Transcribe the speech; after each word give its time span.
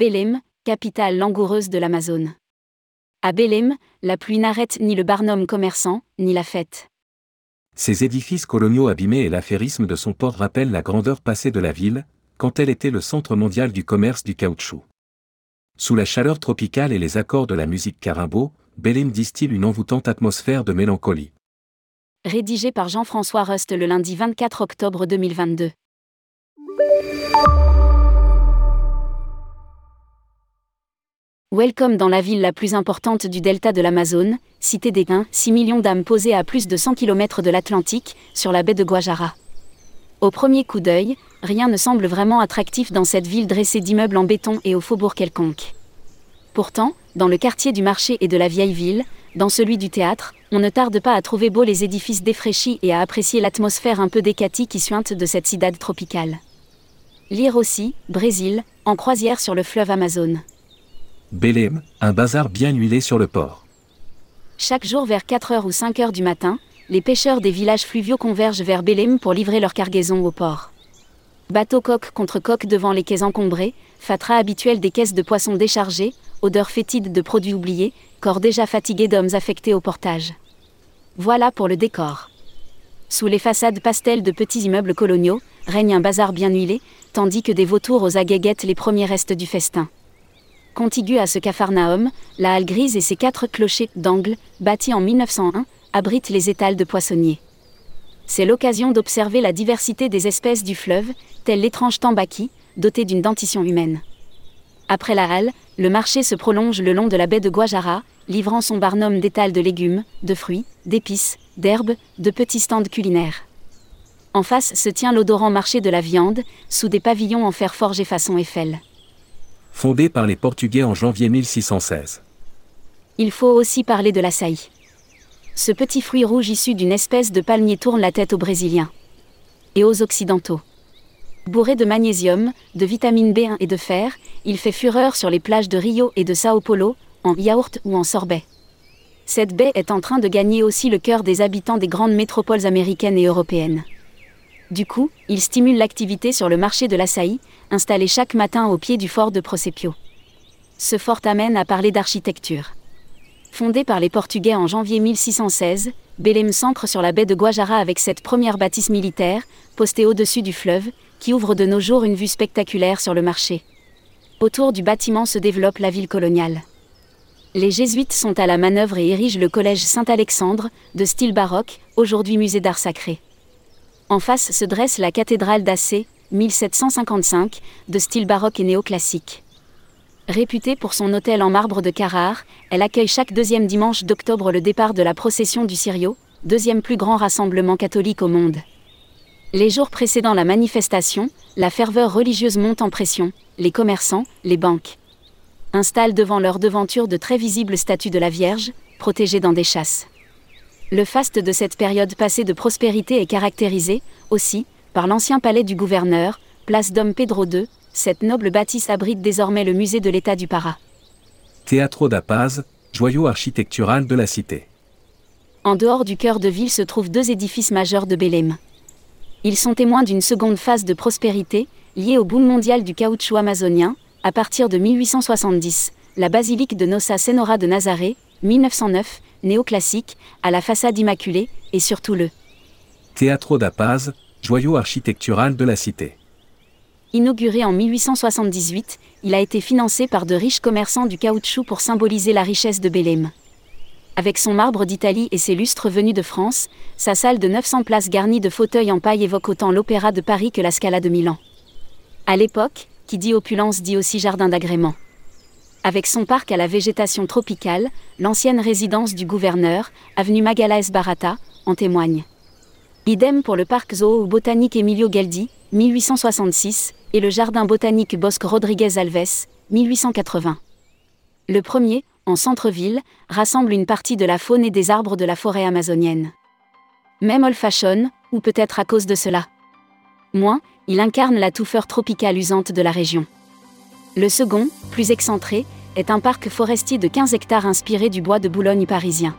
Belém, 0.00 0.40
capitale 0.64 1.18
langoureuse 1.18 1.68
de 1.68 1.76
l'Amazone. 1.76 2.34
À 3.20 3.32
Belém, 3.32 3.76
la 4.00 4.16
pluie 4.16 4.38
n'arrête 4.38 4.80
ni 4.80 4.94
le 4.94 5.02
barnum 5.02 5.46
commerçant, 5.46 6.00
ni 6.18 6.32
la 6.32 6.42
fête. 6.42 6.88
Ces 7.76 8.02
édifices 8.02 8.46
coloniaux 8.46 8.88
abîmés 8.88 9.26
et 9.26 9.28
l'affairisme 9.28 9.86
de 9.86 9.94
son 9.96 10.14
port 10.14 10.32
rappellent 10.32 10.70
la 10.70 10.80
grandeur 10.80 11.20
passée 11.20 11.50
de 11.50 11.60
la 11.60 11.72
ville, 11.72 12.06
quand 12.38 12.58
elle 12.58 12.70
était 12.70 12.90
le 12.90 13.02
centre 13.02 13.36
mondial 13.36 13.72
du 13.72 13.84
commerce 13.84 14.24
du 14.24 14.34
caoutchouc. 14.34 14.82
Sous 15.76 15.94
la 15.94 16.06
chaleur 16.06 16.38
tropicale 16.38 16.94
et 16.94 16.98
les 16.98 17.18
accords 17.18 17.46
de 17.46 17.54
la 17.54 17.66
musique 17.66 18.00
carimbo, 18.00 18.52
Belém 18.78 19.10
distille 19.10 19.50
une 19.50 19.66
envoûtante 19.66 20.08
atmosphère 20.08 20.64
de 20.64 20.72
mélancolie. 20.72 21.32
Rédigé 22.24 22.72
par 22.72 22.88
Jean-François 22.88 23.44
Rust 23.44 23.70
le 23.72 23.84
lundi 23.84 24.16
24 24.16 24.62
octobre 24.62 25.04
2022. 25.04 25.72
Welcome 31.52 31.96
dans 31.96 32.08
la 32.08 32.20
ville 32.20 32.40
la 32.40 32.52
plus 32.52 32.74
importante 32.74 33.26
du 33.26 33.40
delta 33.40 33.72
de 33.72 33.80
l'Amazone, 33.80 34.38
cité 34.60 34.92
des 34.92 35.04
1, 35.08 35.26
6 35.32 35.50
millions 35.50 35.80
d'âmes 35.80 36.04
posées 36.04 36.32
à 36.32 36.44
plus 36.44 36.68
de 36.68 36.76
100 36.76 36.94
km 36.94 37.42
de 37.42 37.50
l'Atlantique, 37.50 38.14
sur 38.34 38.52
la 38.52 38.62
baie 38.62 38.74
de 38.74 38.84
Guajara. 38.84 39.34
Au 40.20 40.30
premier 40.30 40.62
coup 40.62 40.78
d'œil, 40.78 41.16
rien 41.42 41.66
ne 41.66 41.76
semble 41.76 42.06
vraiment 42.06 42.38
attractif 42.38 42.92
dans 42.92 43.02
cette 43.02 43.26
ville 43.26 43.48
dressée 43.48 43.80
d'immeubles 43.80 44.16
en 44.16 44.22
béton 44.22 44.60
et 44.62 44.76
au 44.76 44.80
faubourg 44.80 45.16
quelconque. 45.16 45.74
Pourtant, 46.54 46.92
dans 47.16 47.26
le 47.26 47.36
quartier 47.36 47.72
du 47.72 47.82
marché 47.82 48.16
et 48.20 48.28
de 48.28 48.36
la 48.36 48.46
vieille 48.46 48.72
ville, 48.72 49.02
dans 49.34 49.48
celui 49.48 49.76
du 49.76 49.90
théâtre, 49.90 50.36
on 50.52 50.60
ne 50.60 50.68
tarde 50.68 51.00
pas 51.00 51.14
à 51.14 51.22
trouver 51.22 51.50
beaux 51.50 51.64
les 51.64 51.82
édifices 51.82 52.22
défraîchis 52.22 52.78
et 52.82 52.92
à 52.92 53.00
apprécier 53.00 53.40
l'atmosphère 53.40 53.98
un 53.98 54.08
peu 54.08 54.22
décatie 54.22 54.68
qui 54.68 54.78
suinte 54.78 55.12
de 55.12 55.26
cette 55.26 55.48
cidade 55.48 55.80
tropicale. 55.80 56.38
Lire 57.28 57.56
aussi, 57.56 57.96
Brésil, 58.08 58.62
en 58.84 58.94
croisière 58.94 59.40
sur 59.40 59.56
le 59.56 59.64
fleuve 59.64 59.90
Amazone. 59.90 60.42
Belém, 61.32 61.82
un 62.00 62.12
bazar 62.12 62.48
bien 62.48 62.72
huilé 62.72 63.00
sur 63.00 63.16
le 63.16 63.28
port. 63.28 63.64
Chaque 64.58 64.84
jour 64.84 65.06
vers 65.06 65.20
4h 65.22 65.64
ou 65.64 65.70
5h 65.70 66.10
du 66.10 66.24
matin, 66.24 66.58
les 66.88 67.00
pêcheurs 67.00 67.40
des 67.40 67.52
villages 67.52 67.84
fluviaux 67.84 68.16
convergent 68.16 68.62
vers 68.62 68.82
Belém 68.82 69.20
pour 69.20 69.32
livrer 69.32 69.60
leur 69.60 69.72
cargaison 69.72 70.24
au 70.26 70.32
port. 70.32 70.72
Bateau 71.48 71.80
coque 71.80 72.10
contre 72.10 72.40
coque 72.40 72.66
devant 72.66 72.90
les 72.90 73.04
quais 73.04 73.22
encombrés, 73.22 73.74
fatras 74.00 74.38
habituel 74.38 74.80
des 74.80 74.90
caisses 74.90 75.14
de 75.14 75.22
poissons 75.22 75.54
déchargées, 75.54 76.14
odeur 76.42 76.68
fétide 76.68 77.12
de 77.12 77.22
produits 77.22 77.54
oubliés, 77.54 77.92
corps 78.20 78.40
déjà 78.40 78.66
fatigués 78.66 79.06
d'hommes 79.06 79.34
affectés 79.34 79.72
au 79.72 79.80
portage. 79.80 80.34
Voilà 81.16 81.52
pour 81.52 81.68
le 81.68 81.76
décor. 81.76 82.28
Sous 83.08 83.28
les 83.28 83.38
façades 83.38 83.78
pastel 83.78 84.24
de 84.24 84.32
petits 84.32 84.62
immeubles 84.62 84.94
coloniaux, 84.94 85.40
règne 85.68 85.94
un 85.94 86.00
bazar 86.00 86.32
bien 86.32 86.50
huilé, 86.50 86.80
tandis 87.12 87.44
que 87.44 87.52
des 87.52 87.64
vautours 87.64 88.02
aux 88.02 88.16
aguets 88.16 88.40
guettent 88.40 88.64
les 88.64 88.74
premiers 88.74 89.06
restes 89.06 89.32
du 89.32 89.46
festin. 89.46 89.88
Contigu 90.80 91.18
à 91.18 91.26
ce 91.26 91.38
capharnaüm, 91.38 92.10
la 92.38 92.54
halle 92.54 92.64
grise 92.64 92.96
et 92.96 93.02
ses 93.02 93.14
quatre 93.14 93.46
clochers 93.46 93.90
d'angle, 93.96 94.36
bâtis 94.60 94.94
en 94.94 95.02
1901, 95.02 95.66
abritent 95.92 96.30
les 96.30 96.48
étals 96.48 96.74
de 96.74 96.84
poissonniers. 96.84 97.38
C'est 98.24 98.46
l'occasion 98.46 98.90
d'observer 98.90 99.42
la 99.42 99.52
diversité 99.52 100.08
des 100.08 100.26
espèces 100.26 100.64
du 100.64 100.74
fleuve, 100.74 101.12
tel 101.44 101.60
l'étrange 101.60 102.00
tambaki, 102.00 102.50
doté 102.78 103.04
d'une 103.04 103.20
dentition 103.20 103.62
humaine. 103.62 104.00
Après 104.88 105.14
la 105.14 105.30
halle, 105.30 105.50
le 105.76 105.90
marché 105.90 106.22
se 106.22 106.34
prolonge 106.34 106.80
le 106.80 106.94
long 106.94 107.08
de 107.08 107.16
la 107.18 107.26
baie 107.26 107.40
de 107.40 107.50
Guajara, 107.50 108.02
livrant 108.28 108.62
son 108.62 108.78
barnum 108.78 109.20
d'étals 109.20 109.52
de 109.52 109.60
légumes, 109.60 110.04
de 110.22 110.34
fruits, 110.34 110.64
d'épices, 110.86 111.36
d'herbes, 111.58 111.92
de 112.16 112.30
petits 112.30 112.58
stands 112.58 112.84
culinaires. 112.84 113.44
En 114.32 114.42
face 114.42 114.72
se 114.72 114.88
tient 114.88 115.12
l'odorant 115.12 115.50
marché 115.50 115.82
de 115.82 115.90
la 115.90 116.00
viande, 116.00 116.40
sous 116.70 116.88
des 116.88 117.00
pavillons 117.00 117.44
en 117.44 117.52
fer 117.52 117.74
forgé 117.74 118.06
façon 118.06 118.38
Eiffel 118.38 118.80
fondé 119.72 120.08
par 120.08 120.26
les 120.26 120.36
Portugais 120.36 120.82
en 120.82 120.94
janvier 120.94 121.28
1616. 121.28 122.22
Il 123.18 123.30
faut 123.30 123.52
aussi 123.52 123.84
parler 123.84 124.12
de 124.12 124.20
l'açaï. 124.20 124.58
Ce 125.54 125.72
petit 125.72 126.00
fruit 126.00 126.24
rouge 126.24 126.48
issu 126.48 126.74
d'une 126.74 126.92
espèce 126.92 127.32
de 127.32 127.40
palmier 127.40 127.76
tourne 127.76 128.00
la 128.00 128.12
tête 128.12 128.32
aux 128.32 128.38
Brésiliens 128.38 128.90
et 129.74 129.84
aux 129.84 130.02
Occidentaux. 130.02 130.60
Bourré 131.46 131.76
de 131.76 131.84
magnésium, 131.84 132.52
de 132.74 132.86
vitamine 132.86 133.32
B1 133.32 133.56
et 133.60 133.66
de 133.66 133.76
fer, 133.76 134.12
il 134.44 134.58
fait 134.58 134.72
fureur 134.72 135.16
sur 135.16 135.30
les 135.30 135.40
plages 135.40 135.68
de 135.68 135.78
Rio 135.78 136.12
et 136.16 136.24
de 136.24 136.34
Sao 136.34 136.60
Paulo, 136.60 136.96
en 137.24 137.34
yaourt 137.34 137.78
ou 137.84 137.96
en 137.96 138.04
sorbet. 138.04 138.44
Cette 139.26 139.54
baie 139.54 139.72
est 139.74 139.90
en 139.90 140.00
train 140.00 140.18
de 140.18 140.28
gagner 140.28 140.62
aussi 140.62 140.90
le 140.90 140.98
cœur 140.98 141.22
des 141.22 141.40
habitants 141.40 141.78
des 141.78 141.88
grandes 141.88 142.12
métropoles 142.12 142.66
américaines 142.66 143.18
et 143.18 143.26
européennes. 143.26 143.84
Du 144.70 144.86
coup, 144.86 145.10
il 145.28 145.40
stimule 145.40 145.78
l'activité 145.78 146.32
sur 146.32 146.48
le 146.48 146.56
marché 146.56 146.86
de 146.86 146.94
l'açaï, 146.94 147.40
installé 147.72 148.06
chaque 148.06 148.34
matin 148.34 148.68
au 148.68 148.78
pied 148.78 148.96
du 148.96 149.08
fort 149.08 149.32
de 149.32 149.40
Procépio. 149.40 149.94
Ce 150.78 150.96
fort 150.96 151.20
amène 151.24 151.56
à 151.56 151.64
parler 151.64 151.90
d'architecture. 151.90 152.70
Fondé 153.50 153.82
par 153.82 153.98
les 153.98 154.10
Portugais 154.10 154.54
en 154.54 154.68
janvier 154.68 155.00
1616, 155.00 155.90
Belém 156.20 156.52
s'ancre 156.52 156.88
sur 156.88 157.02
la 157.02 157.10
baie 157.10 157.26
de 157.26 157.34
Guajara 157.34 157.78
avec 157.78 157.98
cette 157.98 158.22
première 158.22 158.58
bâtisse 158.58 158.90
militaire, 158.90 159.42
postée 159.74 160.06
au-dessus 160.06 160.42
du 160.42 160.52
fleuve, 160.52 160.90
qui 161.18 161.32
ouvre 161.32 161.56
de 161.56 161.66
nos 161.66 161.80
jours 161.80 162.04
une 162.04 162.14
vue 162.14 162.28
spectaculaire 162.28 163.00
sur 163.00 163.12
le 163.12 163.22
marché. 163.22 163.62
Autour 164.38 164.72
du 164.72 164.82
bâtiment 164.82 165.26
se 165.26 165.38
développe 165.38 165.78
la 165.78 165.90
ville 165.90 166.08
coloniale. 166.08 166.62
Les 167.54 167.72
jésuites 167.72 168.12
sont 168.12 168.38
à 168.38 168.46
la 168.46 168.56
manœuvre 168.56 168.98
et 168.98 169.08
érigent 169.08 169.40
le 169.40 169.48
collège 169.48 169.82
Saint-Alexandre, 169.82 170.70
de 170.94 171.04
style 171.04 171.32
baroque, 171.32 171.80
aujourd'hui 171.96 172.38
musée 172.38 172.60
d'art 172.60 172.78
sacré. 172.78 173.18
En 174.10 174.18
face 174.18 174.50
se 174.50 174.64
dresse 174.64 174.98
la 174.98 175.12
cathédrale 175.12 175.62
d'Assé, 175.62 176.08
1755, 176.32 177.60
de 177.88 177.98
style 178.00 178.26
baroque 178.26 178.58
et 178.58 178.64
néoclassique. 178.64 179.44
Réputée 180.26 180.74
pour 180.74 180.94
son 180.94 181.14
hôtel 181.14 181.44
en 181.44 181.48
marbre 181.48 181.80
de 181.80 181.90
Carrare, 181.90 182.42
elle 182.72 182.82
accueille 182.82 183.06
chaque 183.06 183.32
deuxième 183.32 183.68
dimanche 183.68 184.02
d'octobre 184.02 184.50
le 184.50 184.60
départ 184.60 184.94
de 184.94 185.04
la 185.04 185.14
procession 185.14 185.64
du 185.64 185.76
Sirio, 185.76 186.16
deuxième 186.42 186.82
plus 186.82 186.96
grand 186.96 187.16
rassemblement 187.18 187.76
catholique 187.76 188.20
au 188.20 188.26
monde. 188.26 188.56
Les 189.52 189.70
jours 189.70 189.90
précédant 189.90 190.34
la 190.34 190.44
manifestation, 190.44 191.30
la 191.56 191.70
ferveur 191.70 192.12
religieuse 192.12 192.58
monte 192.58 192.82
en 192.82 192.90
pression, 192.90 193.30
les 193.58 193.70
commerçants, 193.70 194.24
les 194.42 194.56
banques 194.56 194.98
installent 195.72 196.14
devant 196.14 196.40
leur 196.40 196.58
devanture 196.58 197.06
de 197.06 197.16
très 197.16 197.36
visibles 197.36 197.78
statues 197.78 198.10
de 198.10 198.18
la 198.18 198.28
Vierge, 198.28 198.72
protégées 198.98 199.38
dans 199.38 199.52
des 199.52 199.62
chasses. 199.62 200.08
Le 200.92 201.04
faste 201.04 201.38
de 201.38 201.52
cette 201.52 201.76
période 201.76 202.16
passée 202.16 202.42
de 202.42 202.52
prospérité 202.52 203.22
est 203.22 203.26
caractérisé, 203.26 204.02
aussi, 204.30 204.66
par 204.92 205.06
l'ancien 205.06 205.38
palais 205.38 205.62
du 205.62 205.76
gouverneur, 205.76 206.40
place 206.66 206.92
Dom 206.92 207.14
Pedro 207.14 207.46
II, 207.46 207.68
cette 207.92 208.24
noble 208.24 208.50
bâtisse 208.50 208.90
abrite 208.90 209.20
désormais 209.20 209.62
le 209.62 209.72
musée 209.72 210.00
de 210.00 210.10
l'État 210.10 210.34
du 210.34 210.48
Para. 210.48 210.78
Teatro 211.64 212.08
da 212.08 212.22
Paz, 212.22 212.64
joyau 212.92 213.28
architectural 213.28 214.08
de 214.08 214.14
la 214.16 214.26
cité. 214.26 214.66
En 215.62 215.76
dehors 215.76 216.04
du 216.04 216.16
cœur 216.16 216.40
de 216.40 216.48
ville 216.48 216.70
se 216.70 216.82
trouvent 216.82 217.10
deux 217.10 217.30
édifices 217.30 217.70
majeurs 217.70 218.08
de 218.08 218.16
Belém. 218.16 218.56
Ils 219.44 219.56
sont 219.56 219.74
témoins 219.74 220.02
d'une 220.02 220.20
seconde 220.20 220.56
phase 220.56 220.84
de 220.84 220.94
prospérité, 220.94 221.68
liée 221.94 222.18
au 222.18 222.24
boom 222.24 222.44
mondial 222.44 222.82
du 222.82 222.96
caoutchouc 222.96 223.36
amazonien, 223.36 223.94
à 224.24 224.32
partir 224.32 224.68
de 224.68 224.76
1870, 224.78 225.92
la 226.16 226.28
basilique 226.28 226.76
de 226.76 226.86
Nossa 226.86 227.16
Senhora 227.16 227.58
de 227.58 227.68
Nazaré, 227.68 228.16
1909, 228.42 229.20
néoclassique, 229.42 230.16
à 230.42 230.50
la 230.50 230.60
façade 230.60 230.98
immaculée, 230.98 231.48
et 231.72 231.80
surtout 231.80 232.14
le 232.14 232.30
Teatro 233.14 233.58
da 233.58 233.70
Paz, 233.70 234.12
joyau 234.42 234.76
architectural 234.76 235.56
de 235.56 235.64
la 235.64 235.76
cité. 235.76 236.16
Inauguré 237.12 237.64
en 237.64 237.72
1878, 237.72 238.98
il 239.24 239.34
a 239.34 239.40
été 239.40 239.60
financé 239.60 240.06
par 240.06 240.26
de 240.26 240.34
riches 240.34 240.60
commerçants 240.60 241.06
du 241.06 241.18
caoutchouc 241.18 241.64
pour 241.64 241.80
symboliser 241.80 242.32
la 242.32 242.42
richesse 242.42 242.80
de 242.80 242.88
Belém. 242.88 243.30
Avec 244.16 244.38
son 244.38 244.54
marbre 244.54 244.84
d'Italie 244.84 245.28
et 245.30 245.38
ses 245.38 245.54
lustres 245.54 245.90
venus 245.90 246.14
de 246.14 246.22
France, 246.22 246.68
sa 246.96 247.14
salle 247.14 247.38
de 247.38 247.48
900 247.48 247.82
places 247.84 248.10
garnie 248.10 248.40
de 248.40 248.50
fauteuils 248.50 248.92
en 248.92 249.00
paille 249.00 249.24
évoque 249.24 249.48
autant 249.48 249.72
l'Opéra 249.72 250.12
de 250.12 250.20
Paris 250.20 250.52
que 250.52 250.60
la 250.60 250.70
Scala 250.70 251.00
de 251.00 251.08
Milan. 251.08 251.36
À 252.26 252.36
l'époque, 252.36 252.88
qui 253.06 253.18
dit 253.18 253.34
opulence 253.34 253.82
dit 253.82 253.96
aussi 253.96 254.18
jardin 254.20 254.48
d'agrément. 254.48 254.94
Avec 255.82 256.06
son 256.06 256.26
parc 256.26 256.52
à 256.52 256.58
la 256.58 256.66
végétation 256.66 257.26
tropicale, 257.26 257.88
l'ancienne 258.18 258.60
résidence 258.60 259.14
du 259.14 259.24
gouverneur, 259.24 259.92
avenue 260.14 260.42
Magalaes 260.42 260.90
Barata, 260.92 261.36
en 261.64 261.74
témoigne. 261.74 262.24
Idem 263.06 263.42
pour 263.42 263.56
le 263.56 263.64
parc 263.64 263.94
zoo 263.94 264.26
botanique 264.26 264.76
Emilio 264.76 265.08
Galdi, 265.08 265.48
1866, 265.72 266.92
et 267.14 267.20
le 267.20 267.30
jardin 267.30 267.64
botanique 267.64 268.18
Bosque 268.18 268.42
Rodriguez 268.44 268.98
Alves, 268.98 269.46
1880. 269.70 270.58
Le 271.48 271.62
premier, 271.62 272.04
en 272.26 272.36
centre-ville, 272.36 273.00
rassemble 273.30 273.72
une 273.72 273.86
partie 273.86 274.16
de 274.16 274.26
la 274.26 274.36
faune 274.36 274.64
et 274.64 274.70
des 274.70 274.90
arbres 274.90 275.16
de 275.16 275.24
la 275.24 275.34
forêt 275.34 275.64
amazonienne. 275.64 276.32
Même 277.22 277.42
old 277.42 277.54
fashion, 277.54 278.10
ou 278.32 278.40
peut-être 278.40 278.80
à 278.80 278.84
cause 278.84 279.06
de 279.06 279.14
cela. 279.14 279.46
Moins, 280.34 280.60
il 280.88 281.00
incarne 281.00 281.36
la 281.36 281.50
touffeur 281.50 281.86
tropicale 281.86 282.36
usante 282.36 282.70
de 282.70 282.82
la 282.82 282.90
région. 282.90 283.26
Le 284.16 284.28
second, 284.28 284.68
plus 284.90 285.12
excentré, 285.12 285.64
est 285.94 286.10
un 286.10 286.18
parc 286.18 286.48
forestier 286.48 286.98
de 286.98 287.06
15 287.06 287.32
hectares 287.32 287.66
inspiré 287.66 288.08
du 288.08 288.20
bois 288.20 288.40
de 288.40 288.48
Boulogne 288.48 288.84
parisien. 288.84 289.36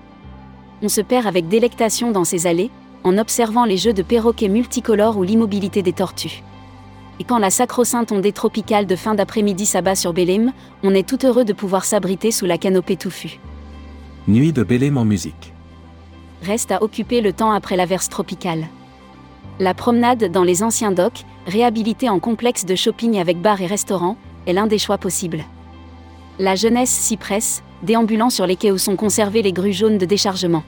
On 0.82 0.88
se 0.88 1.02
perd 1.02 1.28
avec 1.28 1.50
délectation 1.50 2.12
dans 2.12 2.24
ses 2.24 2.48
allées, 2.48 2.72
en 3.04 3.18
observant 3.18 3.66
les 3.66 3.78
jeux 3.78 3.94
de 3.94 4.02
perroquets 4.02 4.48
multicolores 4.48 5.18
ou 5.18 5.24
l'immobilité 5.24 5.82
des 5.82 5.94
tortues. 5.94 6.42
et 7.20 7.24
quand 7.24 7.38
la 7.38 7.52
sacro-sainte 7.52 8.12
ondée 8.12 8.32
tropicale 8.32 8.88
de 8.88 8.96
fin 8.96 9.14
d'après-midi 9.14 9.68
s'abat 9.68 9.96
sur 9.96 10.12
Belém, 10.12 10.52
on 10.82 10.96
est 10.96 11.08
tout 11.08 11.24
heureux 11.24 11.46
de 11.46 11.54
pouvoir 11.54 11.86
s'abriter 11.86 12.32
sous 12.32 12.48
la 12.48 12.58
canopée 12.58 12.96
touffue. 12.96 13.40
Nuit 14.28 14.54
de 14.54 14.64
Belém 14.64 14.98
en 14.98 15.06
musique. 15.06 15.54
Reste 16.42 16.72
à 16.72 16.82
occuper 16.82 17.22
le 17.22 17.34
temps 17.34 17.52
après 17.52 17.76
l'averse 17.76 18.10
tropicale. 18.10 18.66
La 19.60 19.76
promenade 19.76 20.32
dans 20.32 20.44
les 20.44 20.64
anciens 20.64 20.92
docks, 20.92 21.26
réhabilités 21.46 22.10
en 22.10 22.20
complexe 22.20 22.66
de 22.66 22.74
shopping 22.74 23.20
avec 23.20 23.40
bar 23.40 23.62
et 23.62 23.68
restaurant, 23.68 24.18
est 24.48 24.54
l'un 24.54 24.68
des 24.68 24.78
choix 24.78 24.98
possibles. 24.98 25.44
La 26.40 26.56
jeunesse 26.56 26.90
s'y 26.90 27.18
presse, 27.18 27.64
déambulant 27.84 28.30
sur 28.30 28.48
les 28.48 28.56
quais 28.56 28.72
où 28.72 28.78
sont 28.78 28.96
conservées 28.96 29.42
les 29.42 29.54
grues 29.54 29.74
jaunes 29.74 29.98
de 29.98 30.06
déchargement. 30.06 30.64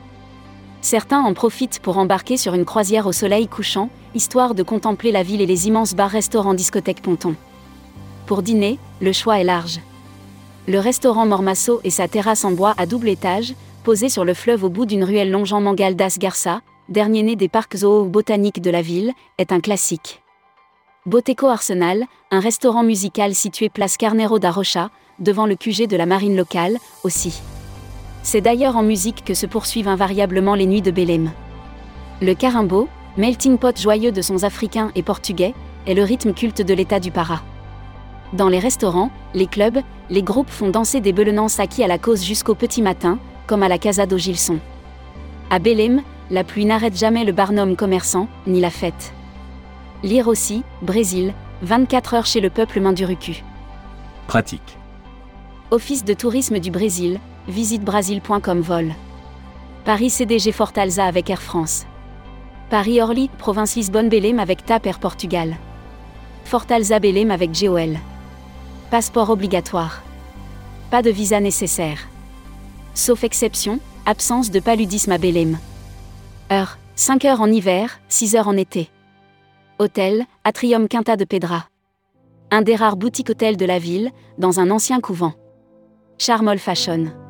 Certains 0.81 1.21
en 1.21 1.33
profitent 1.33 1.79
pour 1.79 1.97
embarquer 1.97 2.37
sur 2.37 2.53
une 2.53 2.65
croisière 2.65 3.07
au 3.07 3.13
soleil 3.13 3.47
couchant, 3.47 3.89
histoire 4.15 4.53
de 4.53 4.63
contempler 4.63 5.11
la 5.11 5.23
ville 5.23 5.41
et 5.41 5.45
les 5.45 5.67
immenses 5.67 5.95
bars-restaurants 5.95 6.53
discothèques 6.53 7.01
pontons. 7.01 7.35
Pour 8.25 8.41
dîner, 8.41 8.79
le 9.01 9.13
choix 9.13 9.39
est 9.39 9.45
large. 9.45 9.79
Le 10.67 10.79
restaurant 10.79 11.25
Mormasso 11.25 11.81
et 11.83 11.89
sa 11.89 12.07
terrasse 12.07 12.45
en 12.45 12.51
bois 12.51 12.73
à 12.77 12.85
double 12.85 13.09
étage, 13.09 13.53
posée 13.83 14.09
sur 14.09 14.23
le 14.23 14.33
fleuve 14.33 14.63
au 14.63 14.69
bout 14.69 14.85
d'une 14.85 15.03
ruelle 15.03 15.31
longeant 15.31 15.61
Mangal 15.61 15.95
das 15.95 16.17
Garça, 16.19 16.61
dernier 16.89 17.23
né 17.23 17.35
des 17.35 17.49
parcs 17.49 17.77
zoo-botaniques 17.77 18.61
de 18.61 18.69
la 18.69 18.81
ville, 18.81 19.13
est 19.37 19.51
un 19.51 19.59
classique. 19.59 20.22
Boteco 21.05 21.47
Arsenal, 21.47 22.05
un 22.31 22.39
restaurant 22.39 22.81
musical 22.81 23.35
situé 23.35 23.67
place 23.67 23.97
Carnero 23.97 24.39
da 24.39 24.51
Rocha, 24.51 24.89
devant 25.19 25.45
le 25.45 25.57
QG 25.57 25.85
de 25.85 25.97
la 25.97 26.05
marine 26.05 26.37
locale, 26.37 26.77
aussi. 27.03 27.41
C'est 28.21 28.39
d'ailleurs 28.39 28.77
en 28.77 28.83
musique 28.83 29.25
que 29.25 29.33
se 29.33 29.45
poursuivent 29.45 29.89
invariablement 29.89 30.55
les 30.55 30.65
nuits 30.65 30.81
de 30.81 30.91
Belém. 30.91 31.29
Le 32.21 32.33
carimbo, 32.35 32.87
melting 33.17 33.57
pot 33.57 33.77
joyeux 33.77 34.13
de 34.13 34.21
sons 34.21 34.45
africains 34.45 34.93
et 34.95 35.03
portugais, 35.03 35.53
est 35.87 35.93
le 35.93 36.03
rythme 36.03 36.33
culte 36.33 36.61
de 36.61 36.73
l'état 36.73 37.01
du 37.01 37.11
para. 37.11 37.41
Dans 38.31 38.47
les 38.47 38.59
restaurants, 38.59 39.11
les 39.33 39.47
clubs, 39.47 39.81
les 40.09 40.23
groupes 40.23 40.49
font 40.49 40.69
danser 40.69 41.01
des 41.01 41.11
belenans 41.11 41.59
acquis 41.59 41.83
à 41.83 41.87
la 41.87 41.97
cause 41.97 42.23
jusqu'au 42.23 42.55
petit 42.55 42.81
matin, 42.81 43.19
comme 43.45 43.63
à 43.63 43.67
la 43.67 43.77
Casa 43.77 44.05
do 44.05 44.17
Gilson. 44.17 44.57
À 45.49 45.59
Belém, 45.59 46.01
la 46.31 46.45
pluie 46.45 46.63
n'arrête 46.63 46.97
jamais 46.97 47.25
le 47.25 47.33
barnum 47.33 47.75
commerçant, 47.75 48.29
ni 48.47 48.61
la 48.61 48.69
fête. 48.69 49.11
Lire 50.03 50.27
aussi, 50.27 50.63
Brésil, 50.81 51.33
24 51.61 52.13
heures 52.13 52.25
chez 52.25 52.41
le 52.41 52.49
peuple 52.49 52.81
Minduruku. 52.81 53.41
Pratique. 54.27 54.77
Office 55.71 56.03
de 56.03 56.13
tourisme 56.13 56.59
du 56.59 56.71
Brésil, 56.71 57.21
visite 57.47 57.83
brasil.com 57.83 58.59
vol. 58.59 58.93
Paris 59.85 60.09
CDG 60.09 60.51
Fortalza 60.51 61.05
avec 61.05 61.29
Air 61.29 61.41
France. 61.41 61.85
Paris 62.69 63.01
Orly, 63.01 63.29
province 63.37 63.75
Lisbonne 63.75 64.09
Belém 64.09 64.39
avec 64.39 64.65
TAP 64.65 64.87
Air 64.87 64.99
Portugal. 64.99 65.55
Fortalza 66.43 66.99
Belém 66.99 67.31
avec 67.31 67.51
GOL. 67.51 67.97
Passeport 68.91 69.29
obligatoire. 69.29 70.03
Pas 70.91 71.01
de 71.01 71.11
visa 71.11 71.39
nécessaire. 71.39 72.09
Sauf 72.93 73.23
exception, 73.23 73.79
absence 74.05 74.51
de 74.51 74.59
paludisme 74.59 75.13
à 75.13 75.17
Belém. 75.17 75.57
Heure, 76.51 76.77
5 76.95 77.23
heures 77.25 77.41
en 77.41 77.51
hiver, 77.51 78.01
6 78.09 78.35
heures 78.35 78.47
en 78.49 78.57
été. 78.57 78.89
Hôtel, 79.79 80.25
Atrium 80.43 80.87
Quinta 80.87 81.15
de 81.15 81.25
Pedra. 81.25 81.65
Un 82.51 82.61
des 82.61 82.75
rares 82.75 82.95
boutiques 82.95 83.31
hôtels 83.31 83.57
de 83.57 83.65
la 83.65 83.79
ville, 83.79 84.11
dans 84.37 84.59
un 84.59 84.69
ancien 84.69 84.99
couvent. 84.99 85.33
Charmol 86.19 86.59
Fashion. 86.59 87.22